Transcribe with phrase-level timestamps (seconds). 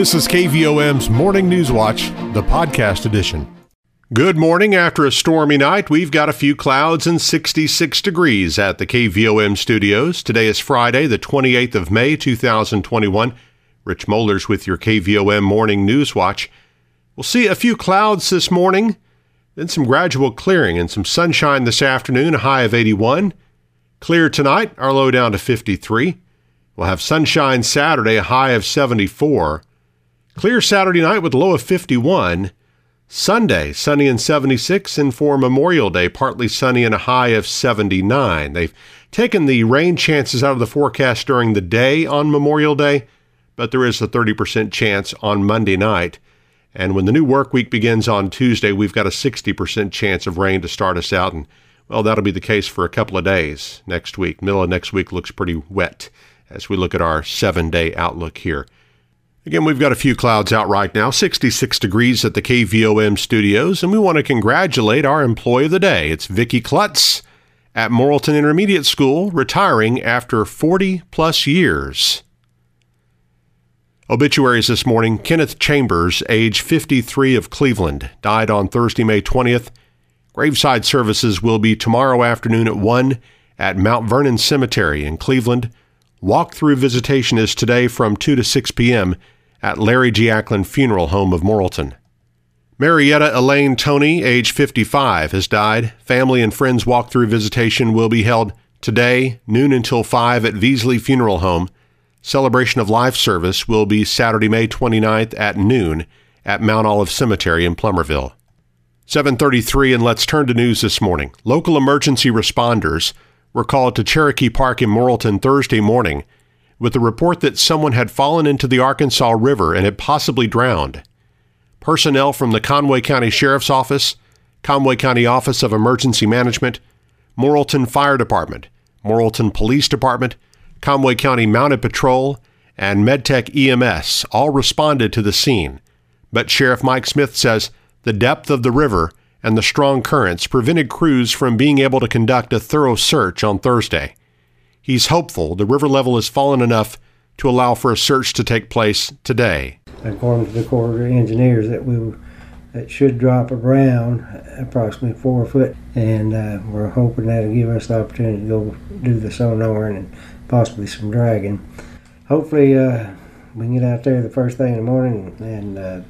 [0.00, 3.54] This is KVOM's Morning News Watch, the podcast edition.
[4.14, 4.74] Good morning.
[4.74, 9.58] After a stormy night, we've got a few clouds and 66 degrees at the KVOM
[9.58, 10.22] studios.
[10.22, 13.34] Today is Friday, the 28th of May, 2021.
[13.84, 16.50] Rich Mollers with your KVOM Morning News Watch.
[17.14, 18.96] We'll see a few clouds this morning,
[19.54, 23.34] then some gradual clearing and some sunshine this afternoon, a high of 81.
[24.00, 26.16] Clear tonight, our low down to 53.
[26.74, 29.62] We'll have sunshine Saturday, a high of 74.
[30.34, 32.52] Clear Saturday night with a low of 51.
[33.08, 38.52] Sunday, sunny and 76, and for Memorial Day, partly sunny and a high of 79.
[38.52, 38.72] They've
[39.10, 43.08] taken the rain chances out of the forecast during the day on Memorial Day,
[43.56, 46.20] but there is a 30% chance on Monday night.
[46.72, 50.38] And when the new work week begins on Tuesday, we've got a 60% chance of
[50.38, 51.32] rain to start us out.
[51.32, 51.48] And,
[51.88, 54.40] well, that'll be the case for a couple of days next week.
[54.40, 56.08] Middle of next week looks pretty wet
[56.48, 58.66] as we look at our seven day outlook here.
[59.46, 63.82] Again, we've got a few clouds out right now, 66 degrees at the KVOM studios,
[63.82, 66.10] and we want to congratulate our employee of the day.
[66.10, 67.22] It's Vicki Klutz
[67.74, 72.22] at Morrilton Intermediate School, retiring after 40 plus years.
[74.10, 79.70] Obituaries this morning Kenneth Chambers, age 53 of Cleveland, died on Thursday, May 20th.
[80.34, 83.18] Graveside services will be tomorrow afternoon at 1
[83.58, 85.70] at Mount Vernon Cemetery in Cleveland.
[86.22, 89.16] Walk-through visitation is today from 2 to 6 p.m.
[89.62, 90.28] at Larry G.
[90.28, 91.94] Ackland Funeral Home of Morrilton.
[92.78, 95.94] Marietta Elaine Tony, age 55, has died.
[96.04, 101.38] Family and friends walk-through visitation will be held today, noon until 5 at Veasley Funeral
[101.38, 101.70] Home.
[102.20, 106.04] Celebration of Life service will be Saturday, May 29th at noon
[106.44, 108.34] at Mount Olive Cemetery in Plumerville.
[109.06, 111.32] 733 and let's turn to news this morning.
[111.44, 113.14] Local emergency responders
[113.52, 116.24] were called to Cherokee Park in Morrilton Thursday morning
[116.78, 121.02] with the report that someone had fallen into the Arkansas River and had possibly drowned.
[121.78, 124.16] Personnel from the Conway County Sheriff's Office,
[124.62, 126.80] Conway County Office of Emergency Management,
[127.38, 128.68] Morrilton Fire Department,
[129.04, 130.36] Morrilton Police Department,
[130.80, 132.38] Conway County Mounted Patrol,
[132.76, 135.80] and MedTech EMS all responded to the scene.
[136.32, 137.70] But Sheriff Mike Smith says
[138.02, 139.10] the depth of the river
[139.42, 143.58] and the strong currents prevented crews from being able to conduct a thorough search on
[143.58, 144.14] Thursday.
[144.80, 146.98] He's hopeful the river level has fallen enough
[147.38, 149.80] to allow for a search to take place today.
[150.04, 152.14] According to the Corps of Engineers, that we
[152.72, 154.20] that should drop around
[154.58, 159.18] approximately four foot, and uh, we're hoping that'll give us the opportunity to go do
[159.18, 160.12] the sonar and
[160.46, 161.58] possibly some dragging.
[162.28, 163.10] Hopefully, uh,
[163.54, 166.00] we can get out there the first thing in the morning and uh,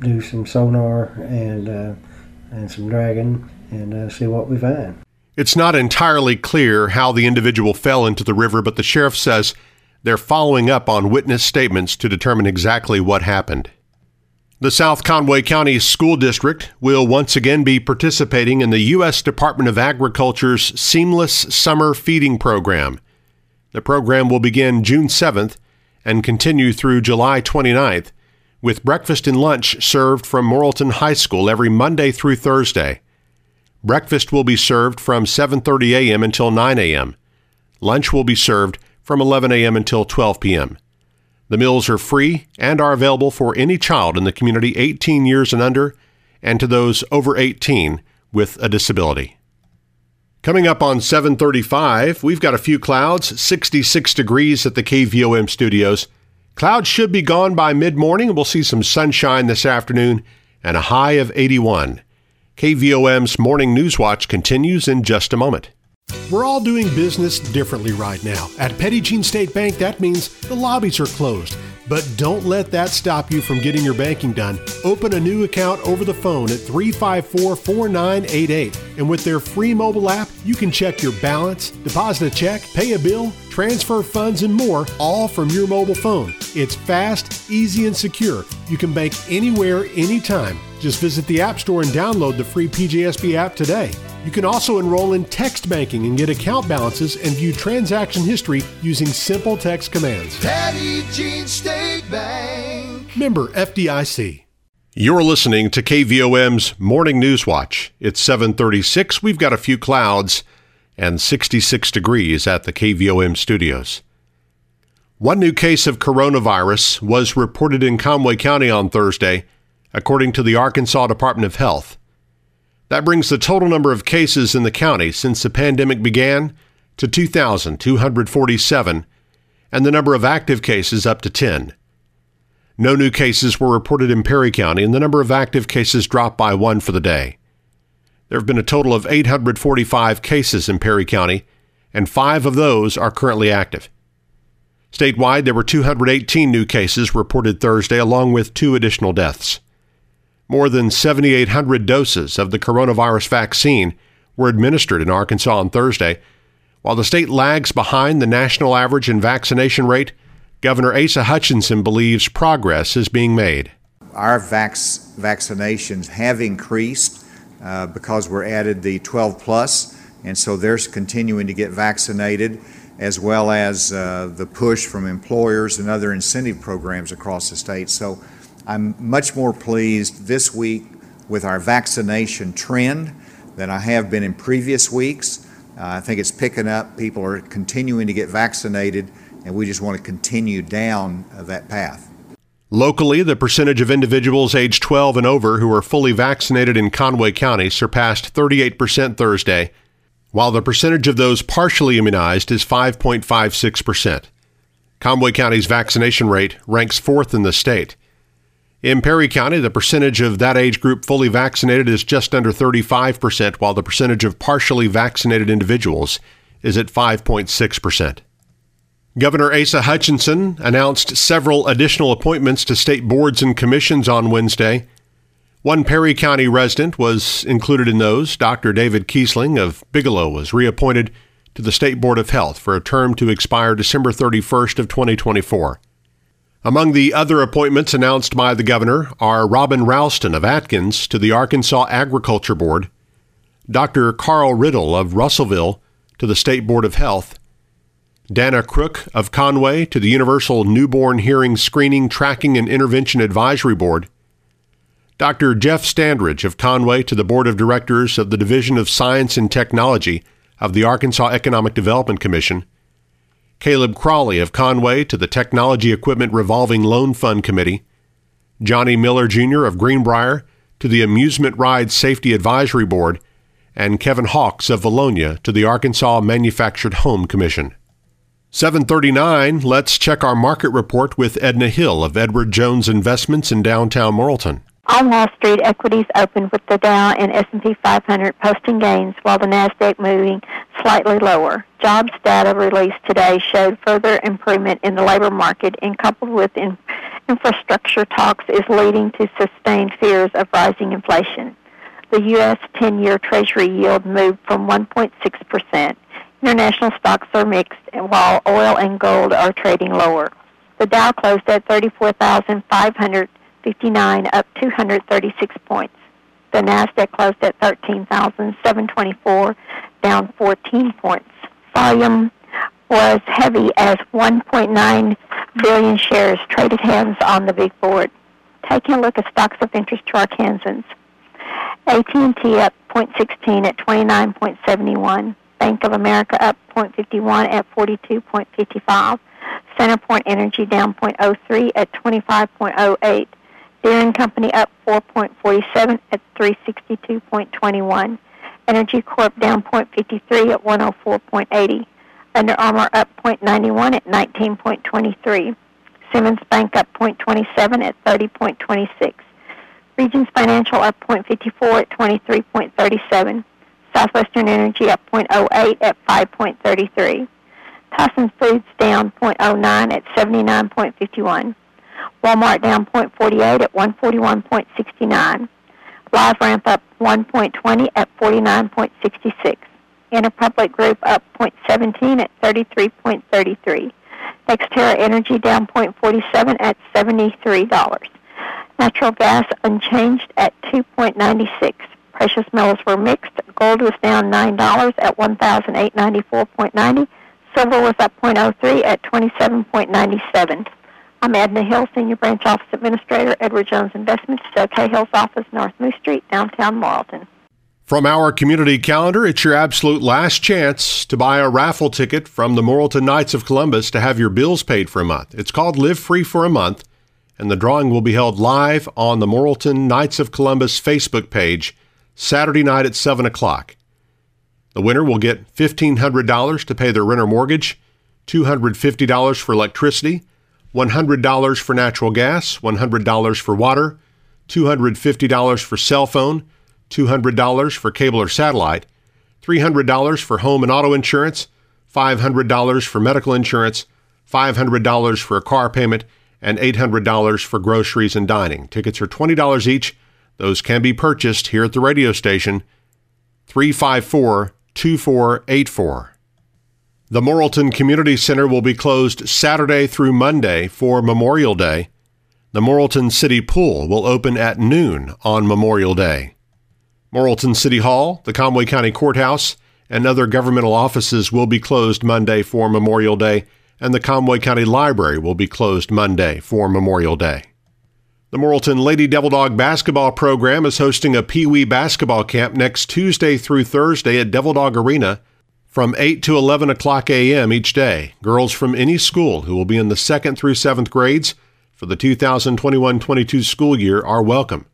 [0.00, 1.94] do some sonar and uh,
[2.50, 4.98] and some dragon and uh, see what we find.
[5.36, 9.54] It's not entirely clear how the individual fell into the river, but the sheriff says
[10.02, 13.70] they're following up on witness statements to determine exactly what happened.
[14.62, 19.22] The South Conway County School District will once again be participating in the U.S.
[19.22, 23.00] Department of Agriculture's Seamless Summer Feeding Program.
[23.72, 25.56] The program will begin June 7th
[26.04, 28.10] and continue through July 29th
[28.62, 33.00] with breakfast and lunch served from Morrilton High School every Monday through Thursday.
[33.82, 36.22] Breakfast will be served from 7:30 a.m.
[36.22, 37.16] until 9 a.m.
[37.80, 39.76] Lunch will be served from 11 a.m.
[39.76, 40.76] until 12 p.m.
[41.48, 45.52] The meals are free and are available for any child in the community 18 years
[45.52, 45.94] and under
[46.42, 49.36] and to those over 18 with a disability.
[50.42, 56.06] Coming up on 735, we've got a few clouds, 66 degrees at the KVOM studios.
[56.54, 58.34] Clouds should be gone by mid morning.
[58.34, 60.22] We'll see some sunshine this afternoon
[60.62, 62.02] and a high of 81.
[62.56, 65.70] KVOM's Morning News Watch continues in just a moment.
[66.30, 68.48] We're all doing business differently right now.
[68.58, 71.56] At Petit Jean State Bank, that means the lobbies are closed.
[71.88, 74.60] But don't let that stop you from getting your banking done.
[74.84, 78.80] Open a new account over the phone at 354 4988.
[78.96, 82.92] And with their free mobile app, you can check your balance, deposit a check, pay
[82.92, 86.32] a bill, transfer funds, and more, all from your mobile phone.
[86.54, 88.46] It's fast, easy, and secure.
[88.68, 90.58] You can bank anywhere, anytime.
[90.80, 93.90] Just visit the App Store and download the free PJSB app today.
[94.24, 98.62] You can also enroll in text banking and get account balances and view transaction history
[98.80, 100.40] using simple text commands.
[100.40, 103.14] Petit Jean State Bank.
[103.14, 104.44] Member FDIC.
[104.94, 107.92] You're listening to KVOM's Morning News Watch.
[108.00, 109.22] It's 736.
[109.22, 110.44] We've got a few clouds
[111.00, 114.02] and 66 degrees at the KVOM studios.
[115.16, 119.46] One new case of coronavirus was reported in Conway County on Thursday,
[119.94, 121.96] according to the Arkansas Department of Health.
[122.90, 126.54] That brings the total number of cases in the county since the pandemic began
[126.98, 129.06] to 2,247,
[129.72, 131.72] and the number of active cases up to 10.
[132.76, 136.36] No new cases were reported in Perry County, and the number of active cases dropped
[136.36, 137.38] by one for the day.
[138.30, 141.44] There have been a total of 845 cases in Perry County,
[141.92, 143.90] and five of those are currently active.
[144.92, 149.58] Statewide, there were 218 new cases reported Thursday, along with two additional deaths.
[150.48, 153.94] More than 7,800 doses of the coronavirus vaccine
[154.36, 156.20] were administered in Arkansas on Thursday.
[156.82, 160.12] While the state lags behind the national average in vaccination rate,
[160.60, 163.72] Governor Asa Hutchinson believes progress is being made.
[164.14, 167.19] Our vac- vaccinations have increased
[167.60, 172.60] because we're added the 12 plus, and so they're continuing to get vaccinated,
[172.98, 177.88] as well as uh, the push from employers and other incentive programs across the state.
[177.88, 178.18] So
[178.66, 180.84] I'm much more pleased this week
[181.28, 183.14] with our vaccination trend
[183.56, 185.46] than I have been in previous weeks.
[185.78, 186.98] Uh, I think it's picking up.
[186.98, 189.10] People are continuing to get vaccinated
[189.44, 192.09] and we just want to continue down uh, that path.
[192.72, 197.32] Locally, the percentage of individuals aged 12 and over who are fully vaccinated in Conway
[197.32, 199.72] County surpassed 38% Thursday,
[200.30, 204.26] while the percentage of those partially immunized is 5.56%.
[205.00, 207.96] Conway County's vaccination rate ranks fourth in the state.
[208.84, 213.56] In Perry County, the percentage of that age group fully vaccinated is just under 35%,
[213.56, 216.20] while the percentage of partially vaccinated individuals
[216.62, 218.18] is at 5.6%.
[219.18, 224.86] Governor Asa Hutchinson announced several additional appointments to state boards and commissions on Wednesday.
[225.62, 228.36] One Perry County resident was included in those.
[228.36, 228.72] Dr.
[228.72, 231.12] David Kiesling of Bigelow was reappointed
[231.56, 235.80] to the State Board of Health for a term to expire December 31st of 2024.
[236.62, 241.32] Among the other appointments announced by the governor are Robin Ralston of Atkins to the
[241.32, 242.88] Arkansas Agriculture Board,
[243.68, 244.12] Dr.
[244.12, 245.82] Carl Riddle of Russellville
[246.18, 247.39] to the State Board of Health,
[248.32, 254.08] Dana Crook of Conway to the Universal Newborn Hearing Screening, Tracking, and Intervention Advisory Board,
[255.18, 255.56] Dr.
[255.56, 259.50] Jeff Standridge of Conway to the Board of Directors of the Division of Science and
[259.50, 260.22] Technology
[260.60, 262.64] of the Arkansas Economic Development Commission,
[263.58, 267.84] Caleb Crawley of Conway to the Technology Equipment Revolving Loan Fund Committee,
[268.62, 269.64] Johnny Miller Jr.
[269.64, 270.46] of Greenbrier
[270.78, 273.18] to the Amusement Ride Safety Advisory Board,
[273.74, 277.74] and Kevin Hawks of Vilonia to the Arkansas Manufactured Home Commission.
[278.52, 284.14] 739, let's check our market report with Edna Hill of Edward Jones Investments in downtown
[284.14, 284.62] Morrilton.
[284.86, 289.46] On Wall Street, equities opened with the Dow and S&P 500 posting gains while the
[289.46, 290.42] Nasdaq moving
[290.82, 291.64] slightly lower.
[291.80, 296.76] Jobs data released today showed further improvement in the labor market and coupled with in-
[297.28, 301.54] infrastructure talks is leading to sustained fears of rising inflation.
[302.10, 302.58] The U.S.
[302.74, 305.96] 10-year Treasury yield moved from 1.6%
[306.42, 310.32] International stocks are mixed, while oil and gold are trading lower.
[310.78, 315.94] The Dow closed at 34,559, up 236 points.
[316.52, 319.56] The Nasdaq closed at 13,724,
[320.02, 321.28] down 14 points.
[321.74, 322.30] Volume
[322.88, 325.16] was heavy as 1.9
[325.62, 328.10] billion shares traded hands on the big board.
[328.68, 330.84] Taking a look at stocks of interest to Arkansans.
[331.86, 335.36] AT&T up 0.16 at 29.71.
[335.60, 339.20] Bank of America up 0.51 at 42.55.
[339.78, 343.26] CenterPoint Energy down 0.03 at 25.08.
[343.82, 348.18] Deere Company up 4.47 at 362.21.
[348.66, 351.86] Entergy Corp down 0.53 at 104.80.
[352.34, 355.56] Under Armour up 0.91 at 19.23.
[356.12, 359.14] Simmons Bank up 0.27 at 30.26.
[359.98, 363.44] Regions Financial up 0.54 at 23.37.
[363.94, 367.28] Southwestern Energy up 0.08 at 5.33.
[367.96, 371.54] Tyson Foods down 0.09 at 79.51.
[372.22, 375.48] Walmart down 0.48 at 141.69.
[376.12, 379.56] LiveRamp up 1.20 at 49.66.
[380.12, 383.92] Interpublic Group up 0.17 at 33.33.
[384.48, 387.98] NextEra Energy down 0.47 at $73.
[388.78, 391.74] Natural gas unchanged at 2.96.
[392.20, 393.32] Precious metals were mixed.
[393.54, 397.08] Gold was down $9 at 1,894.90.
[397.56, 400.66] Silver was up 0.03 at 27.97.
[401.22, 405.94] I'm Edna Hill, Senior Branch Office Administrator, Edward Jones Investments, Joe Cahill's office, North Moose
[405.98, 407.26] Street, downtown Morrilton.
[407.84, 412.54] From our community calendar, it's your absolute last chance to buy a raffle ticket from
[412.54, 415.34] the Morrilton Knights of Columbus to have your bills paid for a month.
[415.34, 416.84] It's called Live Free for a Month,
[417.38, 421.74] and the drawing will be held live on the Morrilton Knights of Columbus Facebook page
[422.14, 423.76] Saturday night at 7 o'clock.
[424.74, 427.80] The winner will get $1,500 to pay their rent or mortgage,
[428.26, 430.22] $250 for electricity,
[430.74, 433.98] $100 for natural gas, $100 for water,
[434.48, 436.44] $250 for cell phone,
[436.90, 438.86] $200 for cable or satellite,
[439.42, 441.48] $300 for home and auto insurance,
[441.92, 443.86] $500 for medical insurance,
[444.30, 446.04] $500 for a car payment,
[446.40, 448.68] and $800 for groceries and dining.
[448.68, 449.96] Tickets are $20 each.
[450.40, 452.62] Those can be purchased here at the radio station.
[453.46, 456.14] 354 2484.
[457.10, 461.90] The Morrilton Community Center will be closed Saturday through Monday for Memorial Day.
[462.52, 466.36] The Morrilton City Pool will open at noon on Memorial Day.
[467.14, 469.58] Morrilton City Hall, the Conway County Courthouse,
[469.90, 473.44] and other governmental offices will be closed Monday for Memorial Day,
[473.78, 477.49] and the Conway County Library will be closed Monday for Memorial Day.
[478.32, 482.88] The Morrilton Lady Devil Dog basketball program is hosting a Pee Wee basketball camp next
[482.88, 485.20] Tuesday through Thursday at Devil Dog Arena
[485.66, 487.52] from 8 to 11 o'clock a.m.
[487.52, 488.14] each day.
[488.22, 491.34] Girls from any school who will be in the second through seventh grades
[491.74, 494.66] for the 2021 22 school year are welcome.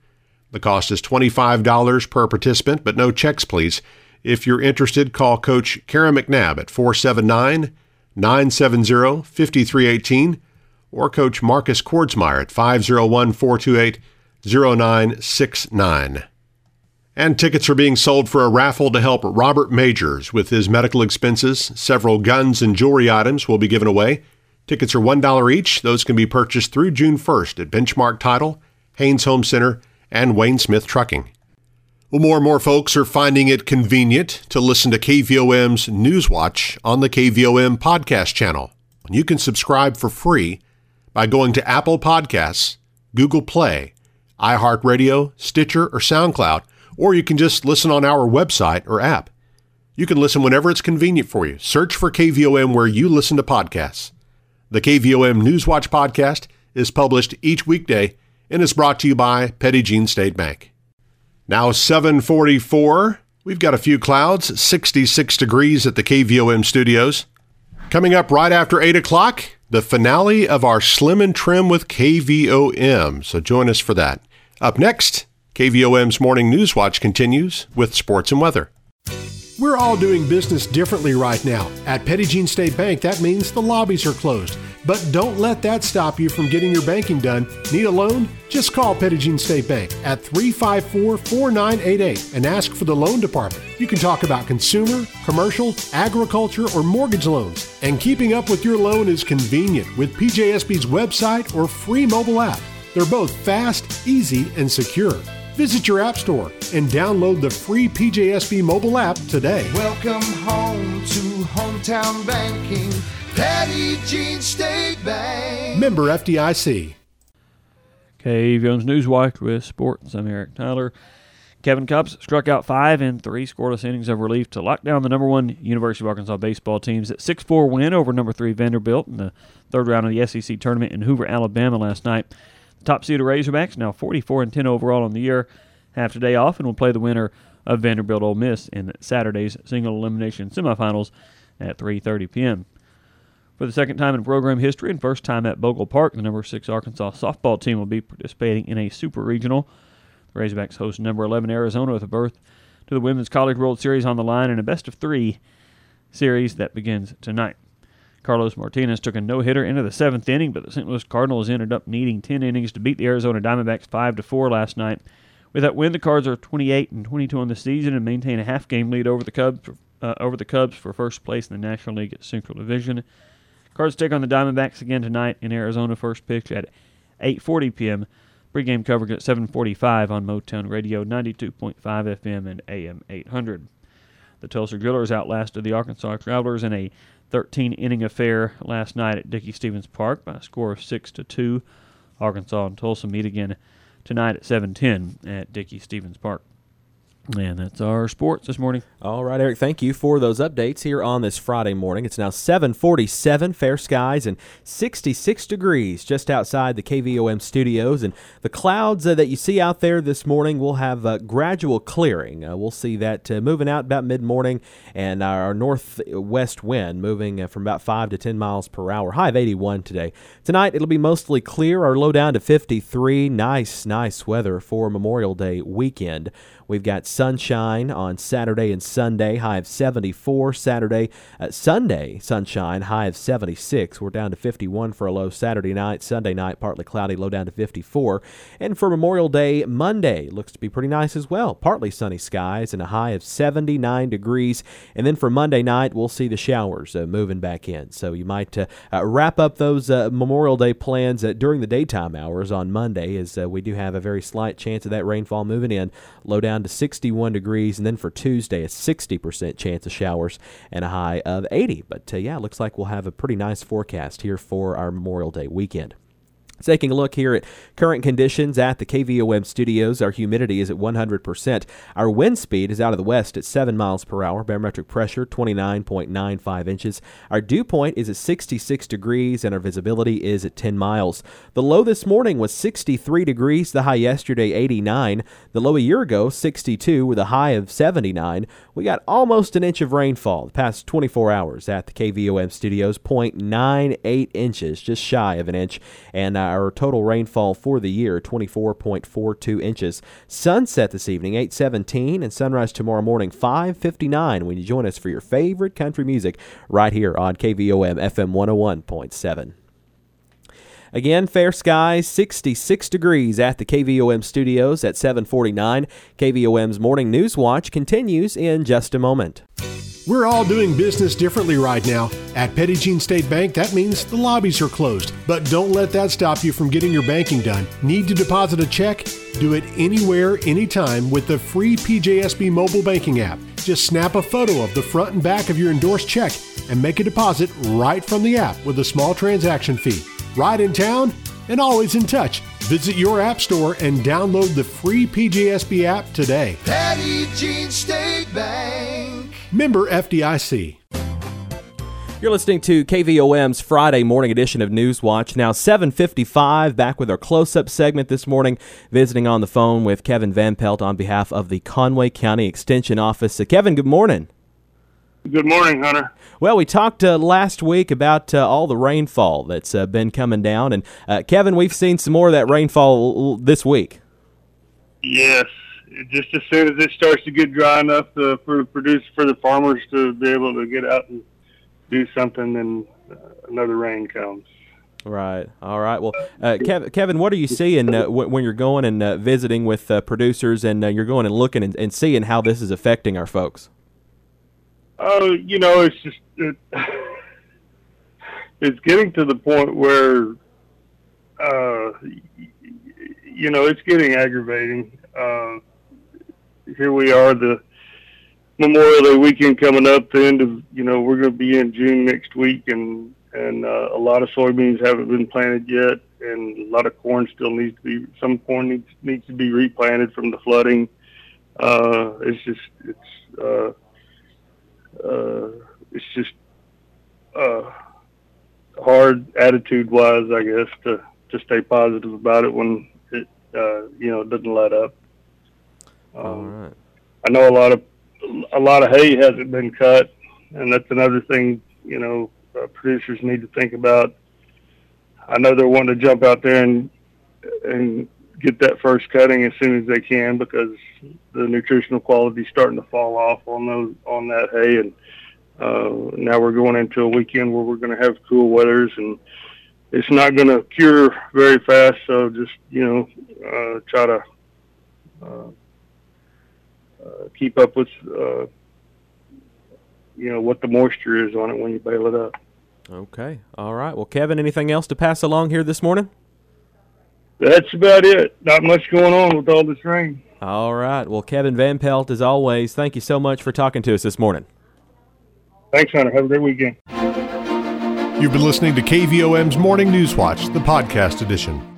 [0.50, 3.80] The cost is $25 per participant, but no checks, please.
[4.22, 7.74] If you're interested, call Coach Kara McNabb at 479
[8.16, 10.42] 970 5318
[10.96, 14.00] or Coach Marcus Kordsmeyer at 501 428
[14.44, 16.24] 0969.
[17.14, 21.02] And tickets are being sold for a raffle to help Robert Majors with his medical
[21.02, 21.72] expenses.
[21.74, 24.22] Several guns and jewelry items will be given away.
[24.66, 25.82] Tickets are $1 each.
[25.82, 28.60] Those can be purchased through June 1st at Benchmark Title,
[28.96, 31.30] Haynes Home Center, and Wayne Smith Trucking.
[32.10, 37.00] Well, more and more folks are finding it convenient to listen to KVOM's Newswatch on
[37.00, 38.70] the KVOM podcast channel.
[39.10, 40.60] You can subscribe for free
[41.16, 42.76] by going to Apple Podcasts,
[43.14, 43.94] Google Play,
[44.38, 46.60] iHeartRadio, Stitcher, or SoundCloud,
[46.98, 49.30] or you can just listen on our website or app.
[49.94, 51.56] You can listen whenever it's convenient for you.
[51.56, 54.12] Search for KVOM where you listen to podcasts.
[54.70, 58.18] The KVOM Newswatch podcast is published each weekday
[58.50, 60.74] and is brought to you by Petit Jean State Bank.
[61.48, 63.20] Now 744.
[63.42, 67.24] We've got a few clouds, 66 degrees at the KVOM studios.
[67.90, 73.24] Coming up right after 8 o'clock, the finale of our Slim and Trim with KVOM.
[73.24, 74.20] So join us for that.
[74.60, 78.70] Up next, KVOM's Morning News Watch continues with sports and weather.
[79.58, 81.70] We're all doing business differently right now.
[81.86, 84.58] At Jean State Bank, that means the lobbies are closed.
[84.84, 87.48] But don't let that stop you from getting your banking done.
[87.72, 88.28] Need a loan?
[88.50, 93.64] Just call Jean State Bank at 354 4988 and ask for the loan department.
[93.80, 97.78] You can talk about consumer, commercial, agriculture, or mortgage loans.
[97.80, 102.60] And keeping up with your loan is convenient with PJSB's website or free mobile app.
[102.92, 105.18] They're both fast, easy, and secure.
[105.56, 109.66] Visit your app store and download the free PJSB mobile app today.
[109.72, 111.20] Welcome home to
[111.54, 112.92] hometown banking.
[113.34, 115.78] Petit Jean State Bank.
[115.78, 116.92] Member FDIC.
[118.18, 120.12] KVOM's Newswatch with sports.
[120.12, 120.92] I'm Eric Tyler.
[121.62, 125.08] Kevin Kopps struck out five in three scoreless innings of relief to lock down the
[125.08, 129.16] number one University of Arkansas baseball team's 6 4 win over number three Vanderbilt in
[129.16, 129.32] the
[129.70, 132.26] third round of the SEC tournament in Hoover, Alabama last night.
[132.86, 135.48] Top seeded Razorbacks, now 44 and 10 overall on the year,
[135.96, 137.32] have today off and will play the winner
[137.66, 141.10] of Vanderbilt Ole Miss in Saturday's single elimination semifinals
[141.58, 142.66] at 3:30 p.m.
[143.58, 146.44] For the second time in program history and first time at Bogle Park, the number
[146.44, 149.68] six Arkansas softball team will be participating in a super regional.
[150.32, 152.38] The Razorbacks host number 11 Arizona with a berth
[152.86, 155.40] to the Women's College World Series on the line in a best of three
[156.12, 157.56] series that begins tonight.
[158.26, 160.88] Carlos Martinez took a no hitter into the seventh inning, but the St.
[160.88, 164.50] Louis Cardinals ended up needing 10 innings to beat the Arizona Diamondbacks 5 to 4
[164.50, 165.00] last night.
[165.52, 168.44] With that win, the Cards are 28 and 22 on the season and maintain a
[168.44, 169.70] half game lead over the Cubs
[170.02, 173.04] uh, over the Cubs for first place in the National League Central Division.
[173.74, 175.94] Cards take on the Diamondbacks again tonight in Arizona.
[175.94, 176.68] First pitch at
[177.22, 178.06] 8:40 p.m.
[178.52, 183.68] Pre-game coverage at 7:45 on Motown Radio 92.5 FM and AM 800.
[184.40, 186.90] The Tulsa Drillers outlasted the Arkansas Travelers in a
[187.30, 191.62] 13-inning affair last night at Dickey-Stephens Park by a score of six to two.
[192.20, 193.56] Arkansas and Tulsa meet again
[194.04, 196.42] tonight at 7:10 at Dickey-Stephens Park.
[197.34, 198.84] And that's our sports this morning.
[199.02, 202.04] All right, Eric, thank you for those updates here on this Friday morning.
[202.04, 208.04] It's now 747, fair skies, and 66 degrees just outside the KVOM studios.
[208.04, 212.44] And the clouds uh, that you see out there this morning will have gradual clearing.
[212.44, 214.60] Uh, we'll see that uh, moving out about mid morning,
[214.94, 219.12] and our northwest wind moving uh, from about 5 to 10 miles per hour.
[219.12, 220.12] High of 81 today.
[220.44, 223.28] Tonight, it'll be mostly clear, our low down to 53.
[223.30, 226.30] Nice, nice weather for Memorial Day weekend.
[226.68, 230.52] We've got sunshine on Saturday and Sunday, high of 74.
[230.52, 234.00] Saturday, uh, Sunday, sunshine, high of 76.
[234.00, 236.02] We're down to 51 for a low Saturday night.
[236.02, 238.20] Sunday night, partly cloudy, low down to 54.
[238.58, 241.54] And for Memorial Day, Monday, looks to be pretty nice as well.
[241.54, 244.64] Partly sunny skies and a high of 79 degrees.
[244.94, 247.92] And then for Monday night, we'll see the showers uh, moving back in.
[247.92, 252.16] So you might uh, uh, wrap up those uh, Memorial Day plans during the daytime
[252.16, 255.70] hours on Monday, as we do have a very slight chance of that rainfall moving
[255.70, 255.92] in.
[256.24, 257.78] Low down to 61 degrees.
[257.78, 260.38] And then for Tuesday, a 60% chance of showers
[260.70, 261.84] and a high of 80.
[261.88, 265.30] But uh, yeah, looks like we'll have a pretty nice forecast here for our Memorial
[265.30, 265.94] Day weekend.
[266.62, 267.44] Taking a look here at
[267.76, 271.64] current conditions at the KVOM studios, our humidity is at 100%.
[271.94, 274.42] Our wind speed is out of the west at 7 miles per hour.
[274.42, 277.02] Barometric pressure 29.95 inches.
[277.30, 281.22] Our dew point is at 66 degrees and our visibility is at 10 miles.
[281.54, 285.22] The low this morning was 63 degrees, the high yesterday 89.
[285.52, 288.46] The low a year ago 62 with a high of 79.
[288.74, 292.98] We got almost an inch of rainfall the past 24 hours at the KVOM studios,
[292.98, 295.80] 0.98 inches, just shy of an inch.
[296.12, 300.02] And uh, our total rainfall for the year 24.42 inches.
[300.26, 305.20] Sunset this evening 8:17 and sunrise tomorrow morning 5:59 when you join us for your
[305.20, 306.38] favorite country music
[306.68, 309.65] right here on KVOM FM 101.7.
[310.96, 315.86] Again, fair skies, 66 degrees at the KVOM studios at 749.
[316.16, 319.42] KVOM's Morning News Watch continues in just a moment.
[320.06, 322.08] We're all doing business differently right now.
[322.34, 325.12] At Jean State Bank, that means the lobbies are closed.
[325.26, 327.66] But don't let that stop you from getting your banking done.
[327.82, 329.04] Need to deposit a check?
[329.34, 333.38] Do it anywhere, anytime with the free PJSB mobile banking app.
[333.56, 336.32] Just snap a photo of the front and back of your endorsed check
[336.70, 340.02] and make a deposit right from the app with a small transaction fee.
[340.36, 341.14] Right in town
[341.48, 342.40] and always in touch.
[342.64, 346.58] Visit your app store and download the free PJSB app today.
[346.64, 349.32] Petit Jean State Bank.
[349.50, 350.76] Member FDIC.
[352.20, 355.36] You're listening to KVOM's Friday morning edition of Newswatch.
[355.36, 358.58] Now 7:55, back with our close-up segment this morning.
[358.90, 362.98] Visiting on the phone with Kevin Van Pelt on behalf of the Conway County Extension
[362.98, 363.38] Office.
[363.38, 364.28] Uh, Kevin, good morning.
[365.30, 366.12] Good morning, Hunter.
[366.38, 370.42] Well, we talked uh, last week about uh, all the rainfall that's uh, been coming
[370.42, 374.00] down, and uh, Kevin, we've seen some more of that rainfall this week.
[375.02, 375.46] Yes,
[376.10, 379.34] just as soon as it starts to get dry enough to, for produce for the
[379.36, 381.22] farmers to be able to get out and
[381.90, 383.14] do something, then uh,
[383.48, 384.44] another rain comes.
[385.06, 385.48] Right.
[385.62, 386.02] All right.
[386.02, 389.16] Well, uh, Kevin, Kevin, what are you seeing uh, w- when you're going and uh,
[389.16, 392.60] visiting with uh, producers, and uh, you're going and looking and, and, seeing how this
[392.60, 393.70] is affecting our folks?
[394.98, 396.56] Oh, you know, it's just it,
[398.60, 400.28] it's getting to the point where,
[401.40, 401.92] uh,
[403.24, 405.58] you know, it's getting aggravating Uh,
[406.76, 407.60] here we are, the
[408.58, 410.10] Memorial Day weekend coming up.
[410.10, 413.64] The end of you know we're going to be in June next week, and and
[413.64, 417.50] uh, a lot of soybeans haven't been planted yet, and a lot of corn still
[417.50, 418.06] needs to be.
[418.18, 420.88] Some corn needs needs to be replanted from the flooding.
[421.60, 423.72] Uh, it's just it's uh,
[425.04, 425.48] uh,
[425.92, 426.32] it's just
[427.34, 427.70] uh,
[428.82, 434.10] hard attitude wise, I guess, to to stay positive about it when it uh, you
[434.10, 434.94] know doesn't let up.
[436.14, 436.72] Um, All right.
[437.28, 437.82] I know a lot of
[438.52, 440.14] a lot of hay hasn't been cut,
[440.54, 442.30] and that's another thing you know
[442.60, 444.14] uh, producers need to think about.
[445.28, 446.90] I know they're wanting to jump out there and
[447.64, 448.08] and
[448.40, 450.76] get that first cutting as soon as they can because
[451.32, 454.92] the nutritional quality is starting to fall off on those on that hay, and
[455.58, 459.18] uh, now we're going into a weekend where we're going to have cool weathers and
[459.92, 461.98] it's not going to cure very fast.
[462.06, 463.08] So just you know
[463.46, 464.22] uh, try to
[465.22, 465.48] uh,
[467.04, 468.46] uh, keep up with uh,
[470.16, 472.34] you know what the moisture is on it when you bale it up.
[472.90, 473.40] Okay.
[473.56, 473.96] All right.
[473.96, 476.10] Well, Kevin, anything else to pass along here this morning?
[477.38, 478.36] That's about it.
[478.42, 480.22] Not much going on with all this rain.
[480.40, 481.08] All right.
[481.08, 484.18] Well, Kevin Van Pelt, as always, thank you so much for talking to us this
[484.18, 484.46] morning.
[485.72, 486.12] Thanks, Hunter.
[486.12, 486.76] Have a great weekend.
[488.20, 491.75] You've been listening to KVOM's Morning News Watch, the podcast edition.